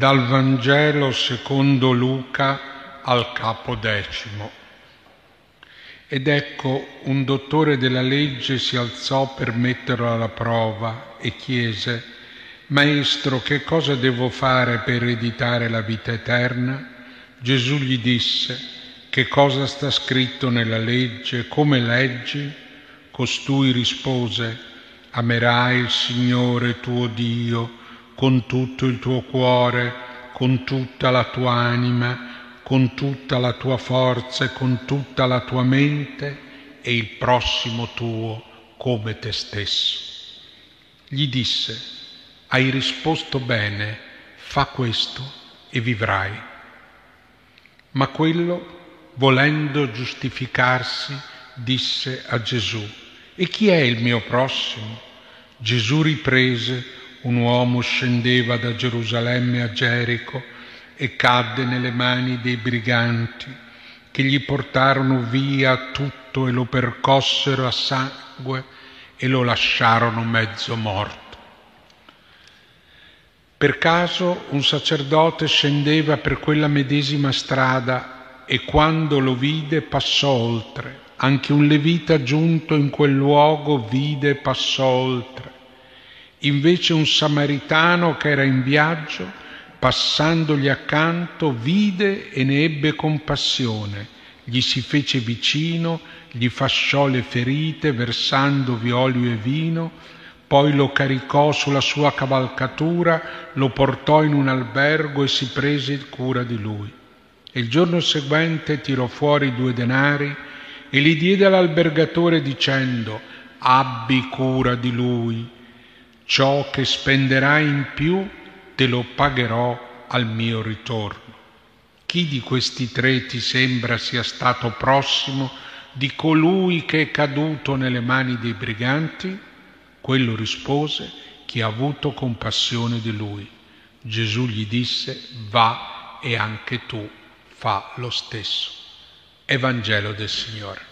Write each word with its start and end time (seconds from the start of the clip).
Dal 0.00 0.28
Vangelo 0.28 1.12
secondo 1.12 1.92
Luca 1.92 3.02
al 3.02 3.32
capo 3.34 3.74
decimo. 3.74 4.50
Ed 6.08 6.26
ecco 6.26 7.00
un 7.02 7.22
dottore 7.26 7.76
della 7.76 8.00
legge 8.00 8.58
si 8.58 8.78
alzò 8.78 9.34
per 9.34 9.52
metterlo 9.52 10.10
alla 10.10 10.30
prova 10.30 11.16
e 11.20 11.36
chiese, 11.36 12.02
Maestro, 12.68 13.42
che 13.42 13.62
cosa 13.62 13.94
devo 13.94 14.30
fare 14.30 14.78
per 14.78 15.02
ereditare 15.02 15.68
la 15.68 15.82
vita 15.82 16.12
eterna? 16.12 16.82
Gesù 17.36 17.76
gli 17.76 17.98
disse, 17.98 18.58
che 19.10 19.28
cosa 19.28 19.66
sta 19.66 19.90
scritto 19.90 20.48
nella 20.48 20.78
legge, 20.78 21.46
come 21.46 21.78
leggi? 21.78 22.50
Costui 23.10 23.70
rispose, 23.70 24.58
amerai 25.10 25.80
il 25.80 25.90
Signore 25.90 26.80
tuo 26.80 27.06
Dio 27.06 27.79
con 28.14 28.46
tutto 28.46 28.86
il 28.86 28.98
tuo 28.98 29.22
cuore, 29.22 29.92
con 30.32 30.64
tutta 30.64 31.10
la 31.10 31.24
tua 31.24 31.52
anima, 31.52 32.60
con 32.62 32.94
tutta 32.94 33.38
la 33.38 33.52
tua 33.54 33.76
forza 33.76 34.44
e 34.44 34.52
con 34.52 34.84
tutta 34.86 35.26
la 35.26 35.40
tua 35.40 35.62
mente 35.62 36.38
e 36.82 36.94
il 36.94 37.06
prossimo 37.06 37.88
tuo 37.94 38.42
come 38.76 39.18
te 39.18 39.32
stesso. 39.32 39.98
Gli 41.08 41.28
disse, 41.28 41.80
hai 42.48 42.70
risposto 42.70 43.38
bene, 43.40 43.98
fa 44.36 44.66
questo 44.66 45.22
e 45.68 45.80
vivrai. 45.80 46.32
Ma 47.92 48.06
quello, 48.08 49.10
volendo 49.14 49.90
giustificarsi, 49.90 51.18
disse 51.54 52.24
a 52.26 52.40
Gesù, 52.40 52.88
e 53.34 53.48
chi 53.48 53.68
è 53.68 53.76
il 53.76 54.00
mio 54.02 54.20
prossimo? 54.22 55.00
Gesù 55.56 56.02
riprese, 56.02 56.84
un 57.22 57.36
uomo 57.36 57.80
scendeva 57.80 58.56
da 58.56 58.74
Gerusalemme 58.74 59.62
a 59.62 59.72
Gerico 59.72 60.42
e 60.96 61.16
cadde 61.16 61.64
nelle 61.64 61.90
mani 61.90 62.40
dei 62.40 62.56
briganti 62.56 63.54
che 64.10 64.22
gli 64.22 64.42
portarono 64.44 65.20
via 65.20 65.90
tutto 65.92 66.46
e 66.46 66.50
lo 66.50 66.64
percossero 66.64 67.66
a 67.66 67.70
sangue 67.70 68.64
e 69.16 69.26
lo 69.28 69.42
lasciarono 69.42 70.22
mezzo 70.22 70.76
morto. 70.76 71.38
Per 73.56 73.76
caso 73.76 74.46
un 74.50 74.62
sacerdote 74.62 75.46
scendeva 75.46 76.16
per 76.16 76.40
quella 76.40 76.68
medesima 76.68 77.30
strada 77.30 78.44
e 78.46 78.64
quando 78.64 79.18
lo 79.18 79.34
vide 79.34 79.82
passò 79.82 80.30
oltre. 80.30 81.08
Anche 81.16 81.52
un 81.52 81.66
levita 81.66 82.22
giunto 82.22 82.74
in 82.74 82.88
quel 82.88 83.12
luogo 83.12 83.86
vide 83.86 84.30
e 84.30 84.34
passò 84.36 84.86
oltre. 84.86 85.59
Invece 86.44 86.94
un 86.94 87.06
samaritano 87.06 88.16
che 88.16 88.30
era 88.30 88.44
in 88.44 88.62
viaggio, 88.62 89.30
passandogli 89.78 90.68
accanto, 90.68 91.52
vide 91.52 92.30
e 92.30 92.44
ne 92.44 92.62
ebbe 92.62 92.94
compassione, 92.94 94.06
gli 94.44 94.62
si 94.62 94.80
fece 94.80 95.18
vicino, 95.18 96.00
gli 96.30 96.48
fasciò 96.48 97.08
le 97.08 97.20
ferite 97.20 97.92
versandovi 97.92 98.90
olio 98.90 99.30
e 99.30 99.34
vino, 99.34 99.90
poi 100.46 100.72
lo 100.72 100.92
caricò 100.92 101.52
sulla 101.52 101.82
sua 101.82 102.14
cavalcatura, 102.14 103.50
lo 103.52 103.68
portò 103.68 104.22
in 104.22 104.32
un 104.32 104.48
albergo 104.48 105.22
e 105.22 105.28
si 105.28 105.48
prese 105.48 106.08
cura 106.08 106.42
di 106.42 106.58
lui. 106.58 106.90
E 107.52 107.60
il 107.60 107.68
giorno 107.68 108.00
seguente 108.00 108.80
tirò 108.80 109.06
fuori 109.08 109.54
due 109.54 109.74
denari 109.74 110.34
e 110.88 111.00
li 111.00 111.16
diede 111.16 111.44
all'albergatore 111.44 112.40
dicendo, 112.40 113.20
abbi 113.58 114.26
cura 114.30 114.74
di 114.74 114.90
lui 114.90 115.58
ciò 116.30 116.70
che 116.70 116.84
spenderai 116.84 117.66
in 117.66 117.86
più 117.92 118.24
te 118.76 118.86
lo 118.86 119.04
pagherò 119.16 120.04
al 120.06 120.26
mio 120.26 120.62
ritorno. 120.62 121.34
Chi 122.06 122.28
di 122.28 122.38
questi 122.38 122.92
tre 122.92 123.26
ti 123.26 123.40
sembra 123.40 123.98
sia 123.98 124.22
stato 124.22 124.70
prossimo 124.78 125.50
di 125.90 126.14
colui 126.14 126.84
che 126.84 127.00
è 127.02 127.10
caduto 127.10 127.74
nelle 127.74 127.98
mani 127.98 128.38
dei 128.38 128.54
briganti? 128.54 129.36
Quello 130.00 130.36
rispose, 130.36 131.10
chi 131.46 131.62
ha 131.62 131.66
avuto 131.66 132.12
compassione 132.12 133.00
di 133.00 133.10
lui. 133.10 133.50
Gesù 134.00 134.46
gli 134.46 134.68
disse, 134.68 135.20
va 135.48 136.20
e 136.22 136.36
anche 136.36 136.86
tu 136.86 137.10
fa 137.48 137.90
lo 137.96 138.10
stesso. 138.10 138.70
Evangelo 139.46 140.12
del 140.12 140.28
Signore. 140.28 140.89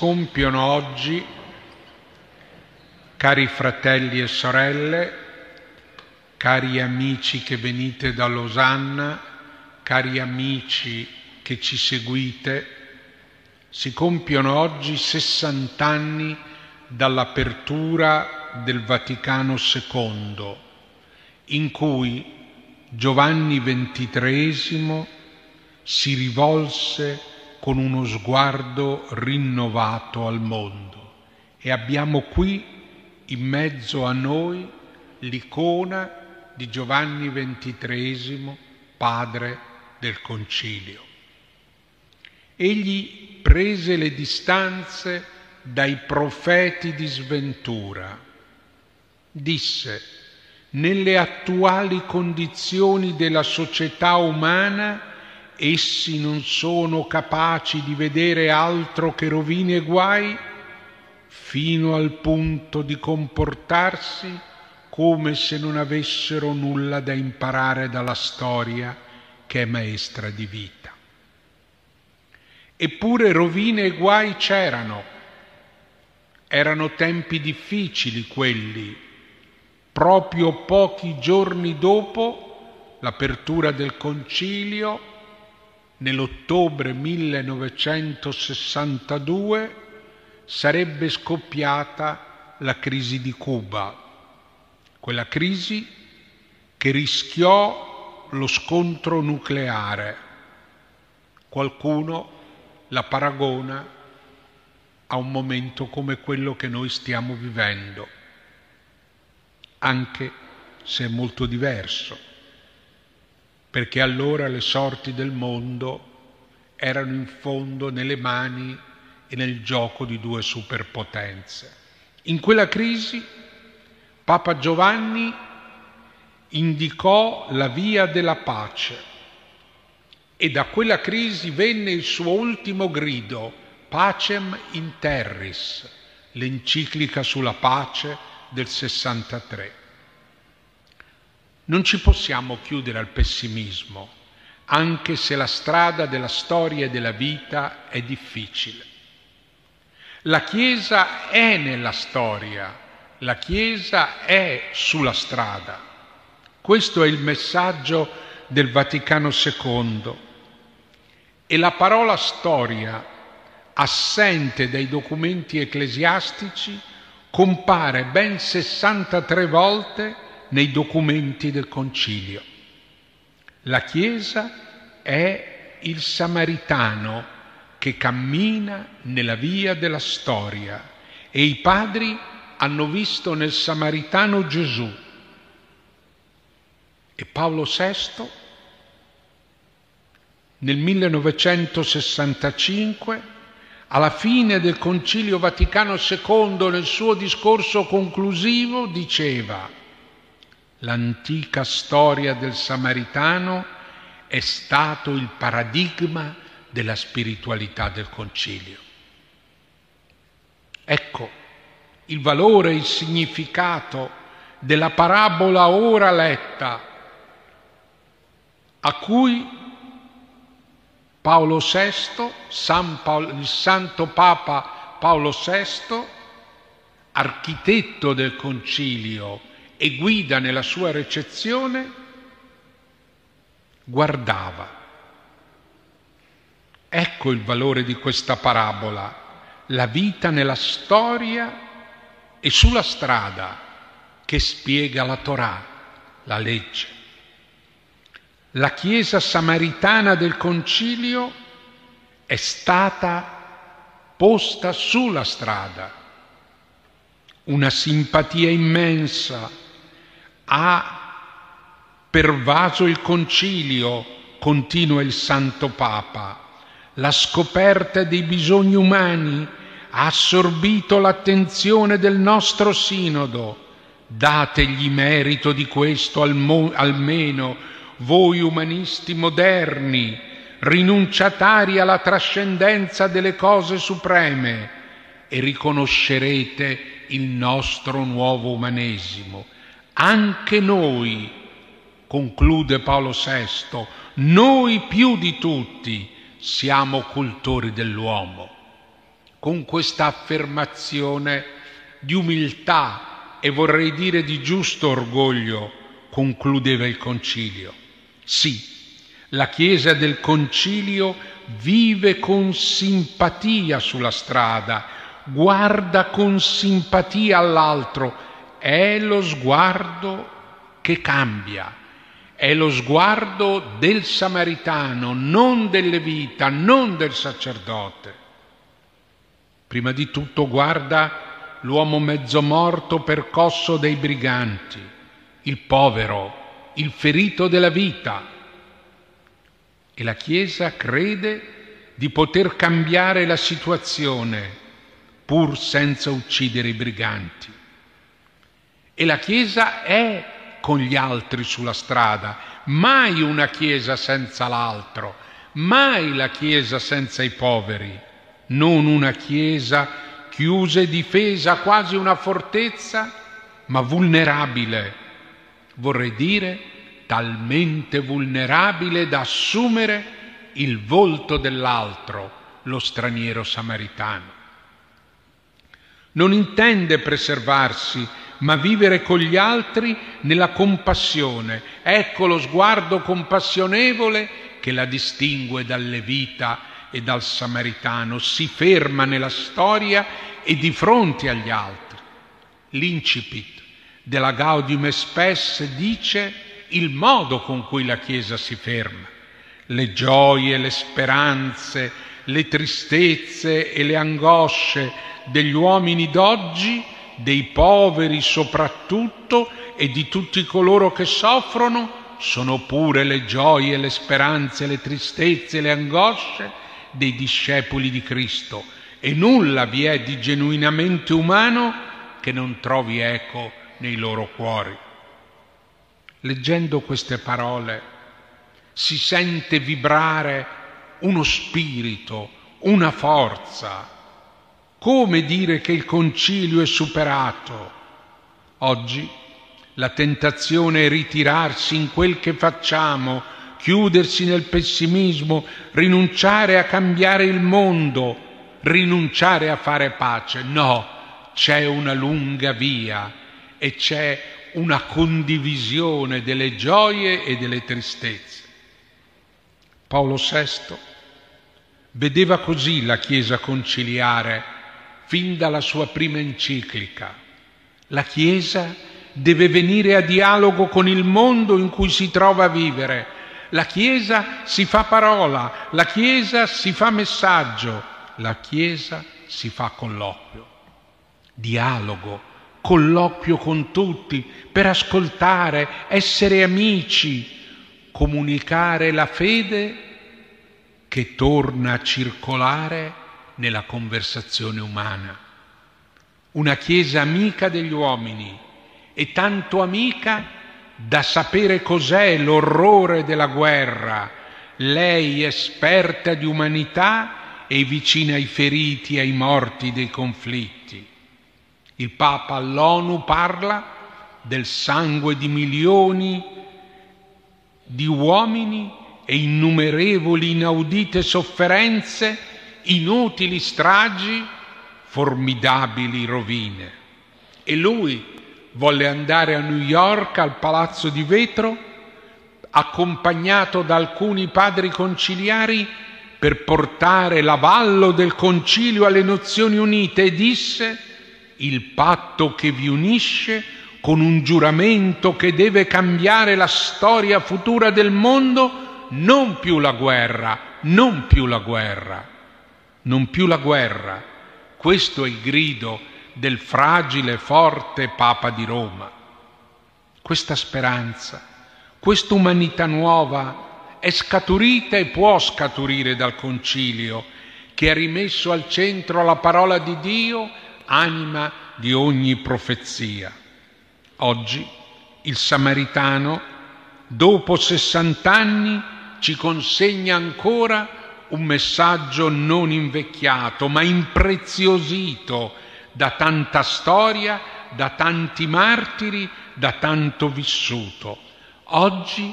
Compiono 0.00 0.62
oggi, 0.62 1.22
cari 3.18 3.46
fratelli 3.48 4.22
e 4.22 4.28
sorelle, 4.28 5.12
cari 6.38 6.80
amici 6.80 7.42
che 7.42 7.58
venite 7.58 8.14
da 8.14 8.24
Losanna, 8.26 9.20
cari 9.82 10.18
amici 10.18 11.06
che 11.42 11.60
ci 11.60 11.76
seguite, 11.76 12.66
si 13.68 13.92
compiono 13.92 14.54
oggi 14.54 14.96
60 14.96 15.84
anni 15.84 16.34
dall'apertura 16.86 18.52
del 18.64 18.82
Vaticano 18.82 19.56
II, 19.56 20.56
in 21.48 21.70
cui 21.70 22.24
Giovanni 22.88 23.62
XXIII 23.62 25.06
si 25.82 26.14
rivolse 26.14 27.29
con 27.60 27.76
uno 27.76 28.04
sguardo 28.06 29.06
rinnovato 29.10 30.26
al 30.26 30.40
mondo 30.40 31.12
e 31.58 31.70
abbiamo 31.70 32.22
qui 32.22 32.64
in 33.26 33.46
mezzo 33.46 34.04
a 34.04 34.12
noi 34.12 34.68
l'icona 35.20 36.10
di 36.54 36.68
Giovanni 36.70 37.30
XXIII, 37.30 38.56
padre 38.96 39.58
del 39.98 40.20
concilio. 40.22 41.04
Egli 42.56 43.40
prese 43.42 43.96
le 43.96 44.12
distanze 44.14 45.24
dai 45.62 45.96
profeti 46.06 46.94
di 46.94 47.06
sventura. 47.06 48.18
Disse, 49.30 50.02
nelle 50.70 51.18
attuali 51.18 52.04
condizioni 52.06 53.16
della 53.16 53.42
società 53.42 54.16
umana, 54.16 55.09
essi 55.62 56.18
non 56.18 56.42
sono 56.42 57.06
capaci 57.06 57.82
di 57.82 57.94
vedere 57.94 58.50
altro 58.50 59.14
che 59.14 59.28
rovine 59.28 59.76
e 59.76 59.80
guai, 59.80 60.36
fino 61.26 61.94
al 61.94 62.12
punto 62.12 62.80
di 62.80 62.98
comportarsi 62.98 64.40
come 64.88 65.34
se 65.34 65.58
non 65.58 65.76
avessero 65.76 66.52
nulla 66.52 67.00
da 67.00 67.12
imparare 67.12 67.90
dalla 67.90 68.14
storia 68.14 68.96
che 69.46 69.62
è 69.62 69.64
maestra 69.66 70.30
di 70.30 70.46
vita. 70.46 70.92
Eppure 72.76 73.32
rovine 73.32 73.82
e 73.82 73.90
guai 73.90 74.36
c'erano, 74.36 75.02
erano 76.48 76.94
tempi 76.94 77.38
difficili 77.38 78.26
quelli, 78.26 78.96
proprio 79.92 80.64
pochi 80.64 81.18
giorni 81.18 81.78
dopo 81.78 82.96
l'apertura 83.00 83.72
del 83.72 83.98
concilio 83.98 85.09
nell'ottobre 86.00 86.92
1962 86.92 89.74
sarebbe 90.44 91.08
scoppiata 91.08 92.54
la 92.58 92.78
crisi 92.78 93.20
di 93.20 93.32
Cuba, 93.32 93.96
quella 94.98 95.26
crisi 95.28 95.88
che 96.76 96.90
rischiò 96.90 98.28
lo 98.30 98.46
scontro 98.46 99.20
nucleare. 99.20 100.28
Qualcuno 101.48 102.38
la 102.88 103.04
paragona 103.04 103.98
a 105.06 105.16
un 105.16 105.30
momento 105.30 105.86
come 105.86 106.20
quello 106.20 106.56
che 106.56 106.68
noi 106.68 106.88
stiamo 106.88 107.34
vivendo, 107.34 108.08
anche 109.78 110.32
se 110.84 111.06
è 111.06 111.08
molto 111.08 111.46
diverso 111.46 112.28
perché 113.70 114.00
allora 114.00 114.48
le 114.48 114.60
sorti 114.60 115.14
del 115.14 115.30
mondo 115.30 116.08
erano 116.76 117.14
in 117.14 117.26
fondo 117.26 117.90
nelle 117.90 118.16
mani 118.16 118.76
e 119.28 119.36
nel 119.36 119.62
gioco 119.62 120.04
di 120.04 120.18
due 120.18 120.42
superpotenze. 120.42 121.76
In 122.24 122.40
quella 122.40 122.68
crisi 122.68 123.24
Papa 124.24 124.58
Giovanni 124.58 125.32
indicò 126.48 127.46
la 127.50 127.68
via 127.68 128.06
della 128.06 128.36
pace 128.36 129.08
e 130.36 130.50
da 130.50 130.64
quella 130.64 131.00
crisi 131.00 131.50
venne 131.50 131.92
il 131.92 132.02
suo 132.02 132.32
ultimo 132.32 132.90
grido, 132.90 133.52
Pacem 133.88 134.58
in 134.72 134.92
Terris, 134.98 135.88
l'enciclica 136.32 137.22
sulla 137.22 137.52
pace 137.52 138.16
del 138.48 138.66
63. 138.66 139.79
Non 141.70 141.84
ci 141.84 142.00
possiamo 142.00 142.58
chiudere 142.64 142.98
al 142.98 143.10
pessimismo, 143.10 144.08
anche 144.64 145.14
se 145.14 145.36
la 145.36 145.46
strada 145.46 146.06
della 146.06 146.26
storia 146.26 146.86
e 146.86 146.90
della 146.90 147.12
vita 147.12 147.88
è 147.88 148.02
difficile. 148.02 148.84
La 150.22 150.42
Chiesa 150.42 151.28
è 151.28 151.58
nella 151.58 151.92
storia, 151.92 152.76
la 153.18 153.36
Chiesa 153.36 154.24
è 154.24 154.70
sulla 154.72 155.12
strada. 155.12 155.78
Questo 156.60 157.04
è 157.04 157.06
il 157.06 157.18
messaggio 157.18 158.10
del 158.48 158.72
Vaticano 158.72 159.30
II. 159.30 160.14
E 161.46 161.56
la 161.56 161.70
parola 161.70 162.16
storia, 162.16 163.06
assente 163.74 164.68
dai 164.70 164.88
documenti 164.88 165.60
ecclesiastici, 165.60 166.80
compare 167.30 168.06
ben 168.06 168.40
63 168.40 169.46
volte 169.46 170.28
nei 170.50 170.70
documenti 170.70 171.50
del 171.50 171.68
Concilio. 171.68 172.42
La 173.64 173.82
Chiesa 173.82 175.02
è 175.02 175.78
il 175.80 176.00
samaritano 176.00 177.38
che 177.78 177.96
cammina 177.96 178.86
nella 179.02 179.34
via 179.34 179.74
della 179.74 179.98
storia 179.98 180.88
e 181.30 181.42
i 181.42 181.56
padri 181.56 182.16
hanno 182.58 182.86
visto 182.86 183.34
nel 183.34 183.52
samaritano 183.52 184.46
Gesù 184.46 184.88
e 187.14 187.24
Paolo 187.24 187.64
VI 187.64 188.38
nel 190.62 190.76
1965, 190.76 193.22
alla 193.88 194.10
fine 194.10 194.60
del 194.60 194.76
Concilio 194.78 195.38
Vaticano 195.38 195.94
II, 195.94 196.68
nel 196.68 196.84
suo 196.84 197.14
discorso 197.14 197.86
conclusivo, 197.86 198.84
diceva 198.86 199.79
l'antica 200.80 201.64
storia 201.64 202.34
del 202.34 202.54
Samaritano 202.54 203.64
è 204.26 204.40
stato 204.40 205.10
il 205.10 205.28
paradigma 205.36 206.34
della 206.70 206.94
spiritualità 206.94 207.88
del 207.88 208.08
Concilio. 208.08 208.78
Ecco 210.84 211.30
il 212.06 212.20
valore, 212.20 212.74
il 212.74 212.84
significato 212.84 214.18
della 214.58 214.90
parabola 214.90 215.68
ora 215.68 216.10
letta 216.10 216.88
a 218.80 218.92
cui 218.94 219.58
Paolo 221.20 221.58
VI, 221.58 222.32
San 222.48 223.00
Paolo, 223.02 223.28
il 223.38 223.46
Santo 223.46 224.06
Papa 224.06 224.96
Paolo 224.98 225.30
VI, 225.30 226.02
architetto 227.12 228.12
del 228.14 228.36
concilio 228.36 229.48
e 229.82 229.96
guida 229.96 230.38
nella 230.38 230.60
sua 230.60 230.90
recezione, 230.90 231.90
guardava. 233.82 234.68
Ecco 236.86 237.30
il 237.30 237.42
valore 237.42 237.82
di 237.82 237.94
questa 237.94 238.36
parabola, 238.36 239.62
la 239.68 239.86
vita 239.86 240.28
nella 240.28 240.54
storia 240.54 242.38
e 242.40 242.50
sulla 242.50 242.82
strada 242.82 243.58
che 244.26 244.38
spiega 244.38 245.02
la 245.02 245.16
Torah, 245.16 245.66
la 246.24 246.36
legge. 246.36 246.86
La 248.50 248.74
Chiesa 248.74 249.18
samaritana 249.18 250.14
del 250.14 250.36
Concilio 250.36 251.32
è 252.26 252.36
stata 252.36 254.12
posta 254.14 254.72
sulla 254.72 255.24
strada. 255.24 255.90
Una 257.44 257.70
simpatia 257.70 258.50
immensa 258.50 259.59
ha 260.52 260.98
pervaso 262.10 262.86
il 262.86 263.00
Concilio, 263.00 264.04
continua 264.40 265.00
il 265.00 265.12
Santo 265.12 265.68
Papa. 265.68 266.48
La 266.94 267.12
scoperta 267.12 268.02
dei 268.02 268.22
bisogni 268.22 268.74
umani 268.74 269.46
ha 269.90 270.06
assorbito 270.06 270.98
l'attenzione 270.98 271.98
del 271.98 272.18
nostro 272.18 272.72
Sinodo. 272.72 273.68
Dategli 274.08 274.90
merito 274.90 275.52
di 275.52 275.66
questo 275.66 276.22
almeno 276.22 277.56
voi 277.98 278.40
umanisti 278.40 279.14
moderni, 279.14 280.18
rinunciatari 280.58 281.78
alla 281.78 281.98
trascendenza 281.98 283.06
delle 283.06 283.36
cose 283.36 283.78
supreme 283.78 284.68
e 285.28 285.38
riconoscerete 285.38 286.80
il 287.08 287.22
nostro 287.22 288.02
nuovo 288.04 288.50
umanesimo. 288.50 289.46
Anche 289.94 290.60
noi, 290.60 291.30
conclude 292.06 292.80
Paolo 292.80 293.10
VI, 293.10 293.86
noi 294.14 294.82
più 294.88 295.16
di 295.18 295.38
tutti 295.38 296.08
siamo 296.38 297.00
cultori 297.02 297.72
dell'uomo. 297.72 298.48
Con 299.38 299.64
questa 299.64 300.06
affermazione 300.06 301.44
di 302.00 302.14
umiltà 302.14 303.38
e 303.40 303.50
vorrei 303.50 303.94
dire 303.94 304.22
di 304.22 304.42
giusto 304.42 304.88
orgoglio 304.88 305.72
concludeva 306.10 306.86
il 306.86 306.96
concilio. 306.96 307.72
Sì, 308.24 308.62
la 309.30 309.48
Chiesa 309.48 309.94
del 309.94 310.20
Concilio 310.20 311.14
vive 311.60 312.18
con 312.18 312.52
simpatia 312.52 313.78
sulla 313.78 314.10
strada, 314.10 314.86
guarda 315.24 316.06
con 316.06 316.40
simpatia 316.40 317.38
all'altro, 317.38 318.14
è 318.60 318.98
lo 318.98 319.22
sguardo 319.22 320.28
che 320.82 321.00
cambia, 321.00 321.74
è 322.36 322.54
lo 322.54 322.70
sguardo 322.70 323.76
del 323.78 324.04
samaritano, 324.04 325.12
non 325.14 325.70
delle 325.70 325.98
vita, 325.98 326.48
non 326.48 326.96
del 326.96 327.12
sacerdote. 327.12 328.14
Prima 329.66 329.92
di 329.92 330.10
tutto 330.10 330.46
guarda 330.46 331.58
l'uomo 331.62 331.98
mezzo 331.98 332.42
morto 332.42 333.00
percosso 333.00 333.76
dai 333.76 333.96
briganti, 333.96 334.78
il 335.42 335.58
povero, 335.58 336.72
il 336.74 336.90
ferito 336.90 337.48
della 337.48 337.70
vita. 337.70 338.38
E 339.94 340.04
la 340.04 340.14
Chiesa 340.14 340.76
crede 340.76 341.92
di 341.94 342.10
poter 342.10 342.56
cambiare 342.56 343.26
la 343.26 343.36
situazione 343.36 344.58
pur 345.24 345.56
senza 345.56 346.10
uccidere 346.10 346.68
i 346.68 346.74
briganti. 346.74 347.59
E 349.00 349.06
la 349.06 349.16
Chiesa 349.16 349.82
è 349.82 350.58
con 350.60 350.78
gli 350.78 350.94
altri 350.94 351.42
sulla 351.42 351.72
strada, 351.72 352.36
mai 352.64 353.22
una 353.22 353.48
Chiesa 353.48 353.96
senza 353.96 354.46
l'altro, 354.46 355.16
mai 355.52 356.14
la 356.14 356.28
Chiesa 356.28 356.78
senza 356.78 357.22
i 357.22 357.30
poveri, 357.30 357.98
non 358.48 358.84
una 358.84 359.12
Chiesa 359.12 359.88
chiusa 360.28 360.80
e 360.80 360.86
difesa, 360.86 361.60
quasi 361.60 361.96
una 361.96 362.14
fortezza, 362.14 363.10
ma 363.68 363.80
vulnerabile 363.80 364.94
vorrei 365.76 366.14
dire 366.14 366.60
talmente 367.06 368.00
vulnerabile 368.00 369.08
da 369.08 369.20
assumere 369.20 370.04
il 370.52 370.78
volto 370.84 371.38
dell'altro, 371.38 372.30
lo 372.64 372.78
straniero 372.78 373.44
samaritano. 373.44 374.30
Non 376.12 376.34
intende 376.34 376.98
preservarsi, 376.98 378.06
ma 378.40 378.56
vivere 378.56 379.02
con 379.02 379.18
gli 379.18 379.36
altri 379.36 379.96
nella 380.20 380.50
compassione. 380.50 381.62
Ecco 381.82 382.26
lo 382.26 382.38
sguardo 382.38 383.00
compassionevole 383.00 384.28
che 384.60 384.72
la 384.72 384.84
distingue 384.84 385.64
dalle 385.64 386.00
vita 386.00 386.88
e 386.90 387.02
dal 387.02 387.22
samaritano. 387.22 388.18
Si 388.18 388.46
ferma 388.46 389.04
nella 389.04 389.28
storia 389.28 390.06
e 390.42 390.56
di 390.56 390.70
fronte 390.70 391.28
agli 391.28 391.50
altri. 391.50 391.98
L'incipit 392.70 393.62
della 394.02 394.32
Gaudium 394.32 394.88
Spes 394.88 395.64
dice 395.76 396.32
il 396.68 396.90
modo 396.90 397.40
con 397.40 397.66
cui 397.66 397.84
la 397.84 397.98
Chiesa 397.98 398.36
si 398.36 398.54
ferma, 398.54 399.06
le 399.66 399.92
gioie, 399.92 400.56
le 400.56 400.70
speranze, 400.70 401.92
le 402.24 402.48
tristezze 402.48 403.72
e 403.72 403.82
le 403.82 403.96
angosce 403.96 404.92
degli 405.26 405.52
uomini 405.52 406.10
d'oggi, 406.10 406.84
dei 407.22 407.44
poveri 407.44 408.20
soprattutto 408.20 409.50
e 409.76 409.88
di 409.90 410.08
tutti 410.08 410.44
coloro 410.44 410.92
che 410.92 411.04
soffrono, 411.04 411.98
sono 412.18 412.58
pure 412.60 413.04
le 413.04 413.24
gioie, 413.24 413.76
le 413.76 413.90
speranze, 413.90 414.66
le 414.66 414.80
tristezze, 414.80 415.60
le 415.60 415.70
angosce 415.70 416.50
dei 416.90 417.14
discepoli 417.14 417.90
di 417.90 418.02
Cristo 418.02 418.62
e 419.00 419.14
nulla 419.14 419.64
vi 419.64 419.84
è 419.84 420.00
di 420.02 420.20
genuinamente 420.20 421.14
umano 421.14 421.72
che 422.20 422.32
non 422.32 422.58
trovi 422.60 422.98
eco 422.98 423.50
nei 423.78 423.96
loro 423.96 424.28
cuori. 424.36 424.76
Leggendo 426.20 426.80
queste 426.80 427.18
parole 427.18 427.82
si 428.74 428.98
sente 428.98 429.58
vibrare 429.58 430.46
uno 431.00 431.22
spirito, 431.22 432.28
una 432.60 432.90
forza. 432.90 433.99
Come 434.80 435.26
dire 435.26 435.60
che 435.60 435.72
il 435.72 435.84
concilio 435.84 436.62
è 436.62 436.66
superato? 436.66 437.70
Oggi 438.60 439.06
la 439.74 439.90
tentazione 439.90 440.86
è 440.86 440.88
ritirarsi 440.88 441.76
in 441.76 441.92
quel 441.92 442.18
che 442.18 442.32
facciamo, 442.32 443.22
chiudersi 443.58 444.24
nel 444.24 444.44
pessimismo, 444.44 445.44
rinunciare 445.72 446.58
a 446.58 446.64
cambiare 446.64 447.24
il 447.24 447.40
mondo, 447.40 448.16
rinunciare 448.60 449.50
a 449.50 449.56
fare 449.56 449.90
pace. 449.90 450.44
No, 450.44 450.86
c'è 451.34 451.66
una 451.66 451.92
lunga 451.92 452.52
via 452.52 453.12
e 453.58 453.74
c'è 453.74 454.18
una 454.54 454.80
condivisione 454.84 456.22
delle 456.22 456.56
gioie 456.56 457.22
e 457.24 457.36
delle 457.36 457.66
tristezze. 457.66 458.44
Paolo 459.86 460.14
VI 460.14 460.74
vedeva 461.90 462.38
così 462.38 462.86
la 462.86 462.96
Chiesa 462.96 463.36
conciliare 463.36 464.56
fin 465.10 465.36
dalla 465.36 465.60
sua 465.60 465.88
prima 465.88 466.18
enciclica. 466.18 467.12
La 467.88 468.04
Chiesa 468.04 468.72
deve 469.12 469.48
venire 469.48 469.96
a 469.96 470.02
dialogo 470.02 470.68
con 470.68 470.86
il 470.86 471.02
mondo 471.02 471.58
in 471.58 471.68
cui 471.68 471.90
si 471.90 472.12
trova 472.12 472.44
a 472.44 472.48
vivere. 472.48 473.06
La 473.48 473.64
Chiesa 473.64 474.42
si 474.44 474.64
fa 474.66 474.84
parola, 474.84 475.66
la 475.70 475.84
Chiesa 475.84 476.46
si 476.46 476.70
fa 476.70 476.90
messaggio, 476.90 477.82
la 478.18 478.36
Chiesa 478.36 479.04
si 479.26 479.48
fa 479.48 479.70
colloquio, 479.70 480.46
dialogo, 481.34 482.22
colloquio 482.60 483.36
con 483.36 483.72
tutti 483.72 484.24
per 484.52 484.66
ascoltare, 484.66 485.66
essere 485.88 486.44
amici, 486.44 487.28
comunicare 487.90 488.92
la 488.92 489.06
fede 489.06 489.74
che 490.86 491.16
torna 491.16 491.72
a 491.72 491.82
circolare 491.82 492.99
nella 493.40 493.62
conversazione 493.62 494.60
umana. 494.60 495.18
Una 496.32 496.56
Chiesa 496.56 497.00
amica 497.00 497.48
degli 497.48 497.72
uomini 497.72 498.38
e 498.92 499.12
tanto 499.12 499.62
amica 499.62 500.38
da 500.76 501.02
sapere 501.02 501.62
cos'è 501.62 502.18
l'orrore 502.18 503.02
della 503.02 503.26
guerra, 503.26 504.10
lei 504.56 505.24
esperta 505.24 506.14
di 506.14 506.26
umanità 506.26 507.46
e 507.46 507.64
vicina 507.64 508.14
ai 508.14 508.26
feriti 508.26 508.96
e 508.96 509.00
ai 509.00 509.12
morti 509.12 509.72
dei 509.72 509.90
conflitti. 509.90 510.86
Il 511.76 511.90
Papa 511.90 512.34
all'ONU 512.34 513.04
parla 513.04 513.78
del 514.20 514.44
sangue 514.44 515.16
di 515.16 515.28
milioni 515.28 516.22
di 517.64 517.86
uomini 517.86 518.70
e 519.06 519.16
innumerevoli 519.16 520.32
inaudite 520.32 521.00
sofferenze, 521.00 522.18
inutili 522.62 523.38
stragi, 523.38 524.26
formidabili 524.84 526.04
rovine. 526.04 526.72
E 527.44 527.56
lui 527.56 528.04
volle 528.52 528.86
andare 528.86 529.34
a 529.34 529.40
New 529.40 529.60
York 529.60 530.18
al 530.18 530.38
palazzo 530.38 530.88
di 530.88 531.02
vetro, 531.02 531.56
accompagnato 532.50 533.62
da 533.62 533.76
alcuni 533.76 534.28
padri 534.28 534.70
conciliari 534.70 535.66
per 536.18 536.44
portare 536.44 537.22
l'avallo 537.22 537.92
del 537.92 538.14
concilio 538.14 538.84
alle 538.84 539.02
Nazioni 539.02 539.56
Unite 539.56 540.02
e 540.02 540.14
disse 540.14 540.78
il 541.36 541.62
patto 541.62 542.34
che 542.34 542.50
vi 542.50 542.68
unisce 542.68 543.42
con 543.80 544.00
un 544.00 544.22
giuramento 544.22 545.16
che 545.16 545.32
deve 545.32 545.66
cambiare 545.66 546.34
la 546.34 546.46
storia 546.46 547.20
futura 547.20 547.70
del 547.70 547.90
mondo, 547.90 548.86
non 548.90 549.38
più 549.40 549.58
la 549.58 549.72
guerra, 549.72 550.38
non 550.62 551.06
più 551.06 551.24
la 551.24 551.38
guerra, 551.38 552.06
non 552.82 553.10
più 553.10 553.26
la 553.26 553.36
guerra. 553.36 554.02
Questo 554.56 555.04
è 555.04 555.08
il 555.08 555.20
grido 555.20 555.80
del 556.14 556.38
fragile, 556.38 557.18
forte 557.18 557.88
Papa 557.88 558.30
di 558.30 558.44
Roma. 558.44 558.90
Questa 560.02 560.34
speranza, 560.34 561.24
questa 561.78 562.14
umanità 562.14 562.66
nuova 562.66 563.78
è 563.78 563.90
scaturita 563.90 564.76
e 564.76 564.86
può 564.86 565.18
scaturire 565.18 565.96
dal 565.96 566.14
concilio 566.14 567.04
che 567.54 567.70
ha 567.70 567.74
rimesso 567.74 568.32
al 568.32 568.48
centro 568.48 569.04
la 569.04 569.16
parola 569.16 569.58
di 569.58 569.78
Dio 569.80 570.28
anima 570.66 571.32
di 571.56 571.72
ogni 571.72 572.16
profezia. 572.16 573.12
Oggi 573.96 574.46
il 575.02 575.16
Samaritano, 575.16 576.20
dopo 576.86 577.36
60 577.36 578.12
anni, 578.12 578.62
ci 579.00 579.14
consegna 579.14 579.96
ancora 579.96 580.79
un 581.10 581.24
messaggio 581.24 582.08
non 582.08 582.50
invecchiato, 582.50 583.48
ma 583.48 583.62
impreziosito 583.62 585.34
da 585.72 585.90
tanta 585.90 586.42
storia, 586.42 587.20
da 587.50 587.70
tanti 587.70 588.26
martiri, 588.26 589.08
da 589.34 589.52
tanto 589.52 590.08
vissuto. 590.08 590.98
Oggi 591.44 592.12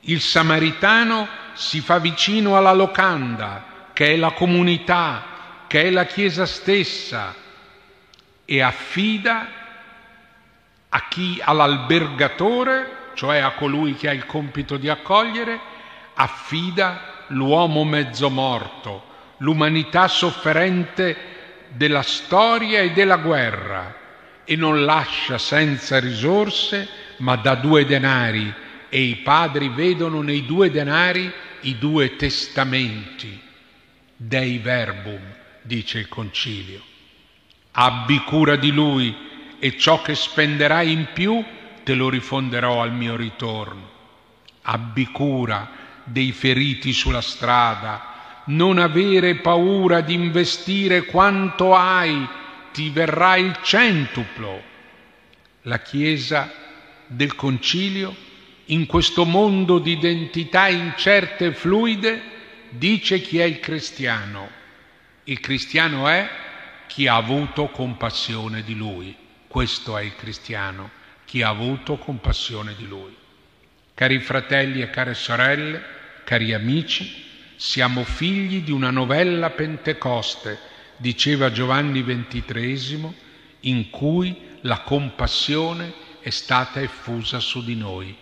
il 0.00 0.20
Samaritano 0.20 1.28
si 1.54 1.80
fa 1.80 1.98
vicino 1.98 2.56
alla 2.56 2.72
locanda, 2.72 3.90
che 3.92 4.12
è 4.12 4.16
la 4.16 4.32
comunità, 4.32 5.24
che 5.66 5.84
è 5.84 5.90
la 5.90 6.04
Chiesa 6.04 6.46
stessa, 6.46 7.34
e 8.44 8.60
affida 8.60 9.48
a 10.88 11.08
chi 11.08 11.40
all'albergatore, 11.42 13.10
cioè 13.14 13.38
a 13.38 13.52
colui 13.52 13.94
che 13.94 14.08
ha 14.08 14.12
il 14.12 14.26
compito 14.26 14.76
di 14.76 14.88
accogliere, 14.88 15.58
affida 16.14 17.14
l'uomo 17.28 17.84
mezzo 17.84 18.30
morto, 18.30 19.04
l'umanità 19.38 20.08
sofferente 20.08 21.16
della 21.68 22.02
storia 22.02 22.80
e 22.80 22.92
della 22.92 23.16
guerra 23.16 23.94
e 24.44 24.56
non 24.56 24.84
lascia 24.84 25.38
senza 25.38 25.98
risorse, 25.98 26.88
ma 27.18 27.36
dà 27.36 27.54
due 27.54 27.84
denari 27.84 28.52
e 28.88 29.00
i 29.00 29.16
padri 29.16 29.68
vedono 29.68 30.22
nei 30.22 30.46
due 30.46 30.70
denari 30.70 31.32
i 31.62 31.78
due 31.78 32.16
testamenti. 32.16 33.42
Dei 34.18 34.58
verbum, 34.58 35.20
dice 35.62 35.98
il 35.98 36.08
concilio 36.08 36.94
abbi 37.78 38.18
cura 38.20 38.56
di 38.56 38.72
lui 38.72 39.14
e 39.58 39.76
ciò 39.78 40.02
che 40.02 40.14
spenderai 40.14 40.92
in 40.92 41.08
più 41.12 41.42
te 41.82 41.94
lo 41.94 42.08
rifonderò 42.08 42.82
al 42.82 42.92
mio 42.92 43.16
ritorno. 43.16 43.94
Abbi 44.62 45.06
cura 45.06 45.84
dei 46.06 46.32
feriti 46.32 46.92
sulla 46.92 47.20
strada, 47.20 48.42
non 48.46 48.78
avere 48.78 49.36
paura 49.36 50.00
di 50.00 50.14
investire 50.14 51.04
quanto 51.04 51.74
hai, 51.74 52.26
ti 52.72 52.90
verrà 52.90 53.36
il 53.36 53.58
centuplo. 53.62 54.62
La 55.62 55.80
Chiesa 55.80 56.52
del 57.06 57.34
Concilio, 57.34 58.14
in 58.66 58.86
questo 58.86 59.24
mondo 59.24 59.78
di 59.78 59.92
identità 59.92 60.68
incerte 60.68 61.46
e 61.46 61.54
fluide, 61.54 62.22
dice 62.70 63.20
chi 63.20 63.38
è 63.38 63.44
il 63.44 63.58
cristiano. 63.58 64.48
Il 65.24 65.40
cristiano 65.40 66.06
è 66.06 66.28
chi 66.86 67.08
ha 67.08 67.16
avuto 67.16 67.66
compassione 67.68 68.62
di 68.62 68.76
lui. 68.76 69.14
Questo 69.48 69.96
è 69.96 70.02
il 70.02 70.14
cristiano, 70.14 70.90
chi 71.24 71.42
ha 71.42 71.48
avuto 71.48 71.96
compassione 71.96 72.74
di 72.76 72.86
lui. 72.86 73.14
Cari 73.94 74.20
fratelli 74.20 74.82
e 74.82 74.90
care 74.90 75.14
sorelle, 75.14 75.95
cari 76.26 76.52
amici, 76.52 77.22
siamo 77.54 78.02
figli 78.02 78.62
di 78.62 78.72
una 78.72 78.90
novella 78.90 79.50
Pentecoste, 79.50 80.58
diceva 80.96 81.52
Giovanni 81.52 82.02
XXIII, 82.02 83.14
in 83.60 83.90
cui 83.90 84.36
la 84.62 84.80
compassione 84.80 85.92
è 86.18 86.30
stata 86.30 86.80
effusa 86.80 87.38
su 87.38 87.62
di 87.62 87.76
noi 87.76 88.12